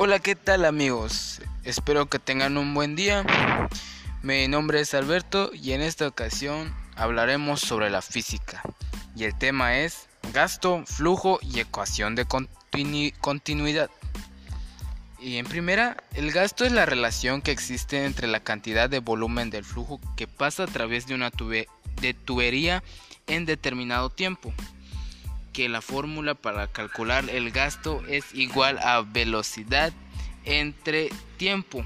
Hola, 0.00 0.20
¿qué 0.20 0.36
tal 0.36 0.64
amigos? 0.64 1.40
Espero 1.64 2.08
que 2.08 2.20
tengan 2.20 2.56
un 2.56 2.72
buen 2.72 2.94
día. 2.94 3.26
Mi 4.22 4.46
nombre 4.46 4.78
es 4.78 4.94
Alberto 4.94 5.50
y 5.52 5.72
en 5.72 5.80
esta 5.80 6.06
ocasión 6.06 6.72
hablaremos 6.94 7.58
sobre 7.58 7.90
la 7.90 8.00
física. 8.00 8.62
Y 9.16 9.24
el 9.24 9.36
tema 9.36 9.78
es 9.78 10.06
gasto, 10.32 10.84
flujo 10.86 11.40
y 11.42 11.58
ecuación 11.58 12.14
de 12.14 12.26
continuidad. 13.20 13.90
Y 15.18 15.38
en 15.38 15.46
primera, 15.46 15.96
el 16.14 16.30
gasto 16.30 16.64
es 16.64 16.70
la 16.70 16.86
relación 16.86 17.42
que 17.42 17.50
existe 17.50 18.04
entre 18.04 18.28
la 18.28 18.38
cantidad 18.38 18.88
de 18.88 19.00
volumen 19.00 19.50
del 19.50 19.64
flujo 19.64 20.00
que 20.16 20.28
pasa 20.28 20.62
a 20.62 20.68
través 20.68 21.08
de 21.08 21.16
una 21.16 21.32
tubería 21.32 22.84
en 23.26 23.46
determinado 23.46 24.10
tiempo 24.10 24.54
que 25.58 25.68
la 25.68 25.82
fórmula 25.82 26.36
para 26.36 26.68
calcular 26.68 27.28
el 27.30 27.50
gasto 27.50 28.04
es 28.06 28.32
igual 28.32 28.78
a 28.78 29.00
velocidad 29.00 29.92
entre 30.44 31.10
tiempo. 31.36 31.84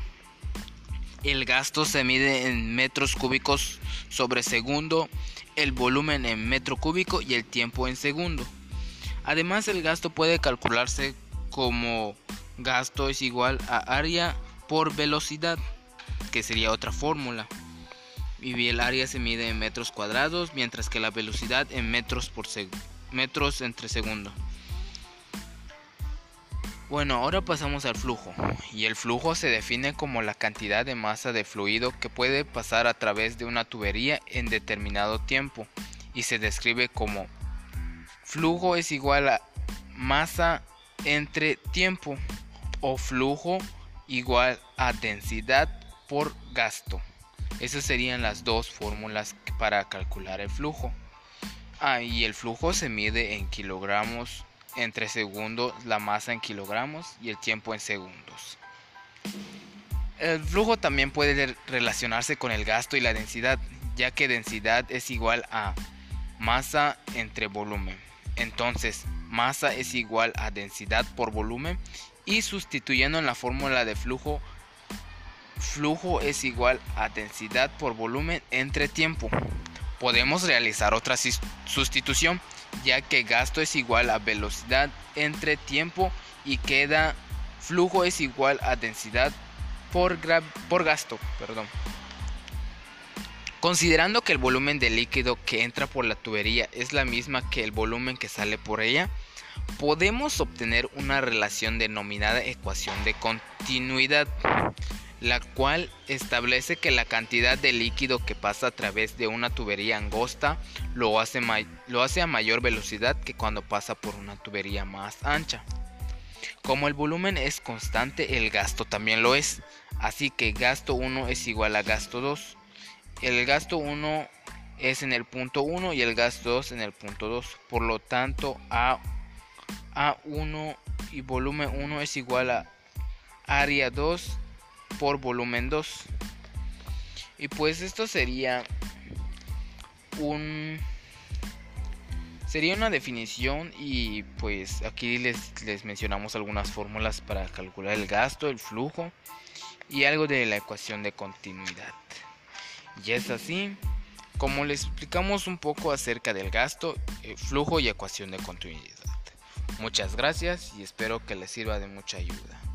El 1.22 1.46
gasto 1.46 1.86
se 1.86 2.04
mide 2.04 2.48
en 2.48 2.74
metros 2.74 3.16
cúbicos 3.16 3.78
sobre 4.10 4.42
segundo, 4.42 5.08
el 5.56 5.72
volumen 5.72 6.26
en 6.26 6.50
metro 6.50 6.76
cúbico 6.76 7.22
y 7.22 7.32
el 7.32 7.46
tiempo 7.46 7.88
en 7.88 7.96
segundo. 7.96 8.44
Además 9.24 9.66
el 9.68 9.80
gasto 9.80 10.10
puede 10.10 10.38
calcularse 10.38 11.14
como 11.48 12.14
gasto 12.58 13.08
es 13.08 13.22
igual 13.22 13.58
a 13.68 13.78
área 13.78 14.36
por 14.68 14.94
velocidad, 14.94 15.58
que 16.30 16.42
sería 16.42 16.72
otra 16.72 16.92
fórmula. 16.92 17.46
Y 18.38 18.68
el 18.68 18.80
área 18.80 19.06
se 19.06 19.18
mide 19.18 19.48
en 19.48 19.58
metros 19.58 19.92
cuadrados, 19.92 20.52
mientras 20.52 20.90
que 20.90 21.00
la 21.00 21.08
velocidad 21.08 21.66
en 21.72 21.90
metros 21.90 22.28
por 22.28 22.46
segundo 22.46 22.91
metros 23.12 23.60
entre 23.60 23.88
segundo. 23.88 24.32
Bueno, 26.92 27.14
ahora 27.14 27.40
pasamos 27.40 27.86
al 27.86 27.96
flujo. 27.96 28.34
Y 28.70 28.84
el 28.84 28.96
flujo 28.96 29.34
se 29.34 29.48
define 29.48 29.94
como 29.94 30.20
la 30.20 30.34
cantidad 30.34 30.84
de 30.84 30.94
masa 30.94 31.32
de 31.32 31.42
fluido 31.42 31.98
que 31.98 32.10
puede 32.10 32.44
pasar 32.44 32.86
a 32.86 32.92
través 32.92 33.38
de 33.38 33.46
una 33.46 33.64
tubería 33.64 34.20
en 34.26 34.46
determinado 34.46 35.18
tiempo. 35.18 35.66
Y 36.12 36.24
se 36.24 36.38
describe 36.38 36.90
como 36.90 37.26
flujo 38.24 38.76
es 38.76 38.92
igual 38.92 39.28
a 39.30 39.40
masa 39.96 40.62
entre 41.04 41.56
tiempo 41.56 42.18
o 42.80 42.98
flujo 42.98 43.58
igual 44.06 44.60
a 44.76 44.92
densidad 44.92 45.68
por 46.08 46.34
gasto. 46.52 47.00
Esas 47.60 47.84
serían 47.84 48.20
las 48.20 48.44
dos 48.44 48.68
fórmulas 48.70 49.34
para 49.58 49.88
calcular 49.88 50.42
el 50.42 50.50
flujo. 50.50 50.92
Ah, 51.84 52.00
y 52.00 52.24
el 52.24 52.32
flujo 52.32 52.72
se 52.72 52.88
mide 52.88 53.34
en 53.34 53.48
kilogramos 53.48 54.44
entre 54.76 55.08
segundos, 55.08 55.74
la 55.84 55.98
masa 55.98 56.32
en 56.32 56.38
kilogramos 56.38 57.16
y 57.20 57.28
el 57.28 57.38
tiempo 57.38 57.74
en 57.74 57.80
segundos. 57.80 58.56
El 60.20 60.40
flujo 60.44 60.76
también 60.76 61.10
puede 61.10 61.56
relacionarse 61.66 62.36
con 62.36 62.52
el 62.52 62.64
gasto 62.64 62.96
y 62.96 63.00
la 63.00 63.12
densidad, 63.12 63.58
ya 63.96 64.12
que 64.12 64.28
densidad 64.28 64.84
es 64.92 65.10
igual 65.10 65.44
a 65.50 65.74
masa 66.38 66.98
entre 67.16 67.48
volumen. 67.48 67.98
Entonces, 68.36 69.02
masa 69.26 69.74
es 69.74 69.94
igual 69.94 70.32
a 70.36 70.52
densidad 70.52 71.04
por 71.16 71.32
volumen 71.32 71.80
y 72.24 72.42
sustituyendo 72.42 73.18
en 73.18 73.26
la 73.26 73.34
fórmula 73.34 73.84
de 73.84 73.96
flujo, 73.96 74.40
flujo 75.58 76.20
es 76.20 76.44
igual 76.44 76.78
a 76.94 77.08
densidad 77.08 77.76
por 77.76 77.96
volumen 77.96 78.40
entre 78.52 78.86
tiempo 78.86 79.28
podemos 80.02 80.42
realizar 80.42 80.94
otra 80.94 81.16
sustitución, 81.64 82.40
ya 82.84 83.00
que 83.02 83.22
gasto 83.22 83.60
es 83.60 83.76
igual 83.76 84.10
a 84.10 84.18
velocidad 84.18 84.90
entre 85.14 85.56
tiempo 85.56 86.10
y 86.44 86.58
queda 86.58 87.14
flujo 87.60 88.02
es 88.02 88.20
igual 88.20 88.58
a 88.62 88.74
densidad 88.74 89.30
por, 89.92 90.18
gasto. 90.82 91.20
Perdón. 91.38 91.68
Considerando 93.60 94.22
que 94.22 94.32
el 94.32 94.38
volumen 94.38 94.80
de 94.80 94.90
líquido 94.90 95.38
que 95.46 95.62
entra 95.62 95.86
por 95.86 96.04
la 96.04 96.16
tubería 96.16 96.68
es 96.72 96.92
la 96.92 97.04
misma 97.04 97.48
que 97.48 97.62
el 97.62 97.70
volumen 97.70 98.16
que 98.16 98.28
sale 98.28 98.58
por 98.58 98.80
ella, 98.80 99.08
podemos 99.78 100.40
obtener 100.40 100.90
una 100.96 101.20
relación 101.20 101.78
denominada 101.78 102.42
ecuación 102.42 102.96
de 103.04 103.14
continuidad 103.14 104.26
la 105.22 105.38
cual 105.38 105.88
establece 106.08 106.76
que 106.76 106.90
la 106.90 107.04
cantidad 107.04 107.56
de 107.56 107.72
líquido 107.72 108.18
que 108.18 108.34
pasa 108.34 108.66
a 108.66 108.70
través 108.72 109.16
de 109.18 109.28
una 109.28 109.50
tubería 109.50 109.96
angosta 109.96 110.58
lo 110.94 111.20
hace, 111.20 111.40
lo 111.86 112.02
hace 112.02 112.22
a 112.22 112.26
mayor 112.26 112.60
velocidad 112.60 113.16
que 113.20 113.34
cuando 113.34 113.62
pasa 113.62 113.94
por 113.94 114.16
una 114.16 114.36
tubería 114.36 114.84
más 114.84 115.22
ancha. 115.22 115.64
Como 116.62 116.88
el 116.88 116.94
volumen 116.94 117.36
es 117.36 117.60
constante, 117.60 118.36
el 118.36 118.50
gasto 118.50 118.84
también 118.84 119.22
lo 119.22 119.36
es, 119.36 119.62
así 120.00 120.30
que 120.30 120.50
gasto 120.50 120.94
1 120.94 121.28
es 121.28 121.46
igual 121.46 121.76
a 121.76 121.82
gasto 121.82 122.20
2. 122.20 122.56
El 123.22 123.46
gasto 123.46 123.78
1 123.78 124.28
es 124.78 125.04
en 125.04 125.12
el 125.12 125.24
punto 125.24 125.62
1 125.62 125.92
y 125.92 126.02
el 126.02 126.16
gasto 126.16 126.50
2 126.50 126.72
en 126.72 126.80
el 126.80 126.90
punto 126.90 127.28
2. 127.28 127.46
Por 127.68 127.82
lo 127.82 128.00
tanto, 128.00 128.60
A, 128.70 128.98
A1 129.94 130.76
y 131.12 131.20
volumen 131.20 131.70
1 131.72 132.00
es 132.00 132.16
igual 132.16 132.50
a 132.50 132.66
área 133.46 133.90
2 133.90 134.38
por 135.02 135.18
volumen 135.18 135.68
2. 135.68 136.04
Y 137.38 137.48
pues 137.48 137.82
esto 137.82 138.06
sería 138.06 138.62
un 140.20 140.78
sería 142.46 142.76
una 142.76 142.88
definición 142.88 143.72
y 143.80 144.22
pues 144.22 144.82
aquí 144.82 145.18
les, 145.18 145.60
les 145.64 145.84
mencionamos 145.84 146.36
algunas 146.36 146.70
fórmulas 146.70 147.20
para 147.20 147.46
calcular 147.46 147.94
el 147.94 148.06
gasto, 148.06 148.48
el 148.48 148.60
flujo 148.60 149.10
y 149.90 150.04
algo 150.04 150.28
de 150.28 150.46
la 150.46 150.58
ecuación 150.58 151.02
de 151.02 151.10
continuidad. 151.10 151.94
Y 153.04 153.10
es 153.10 153.28
así 153.28 153.76
como 154.38 154.64
les 154.64 154.84
explicamos 154.84 155.48
un 155.48 155.58
poco 155.58 155.90
acerca 155.90 156.32
del 156.32 156.48
gasto, 156.48 156.94
el 157.24 157.36
flujo 157.36 157.80
y 157.80 157.88
ecuación 157.88 158.30
de 158.30 158.38
continuidad. 158.38 158.86
Muchas 159.80 160.14
gracias 160.14 160.72
y 160.78 160.84
espero 160.84 161.26
que 161.26 161.34
les 161.34 161.50
sirva 161.50 161.80
de 161.80 161.88
mucha 161.88 162.18
ayuda. 162.18 162.71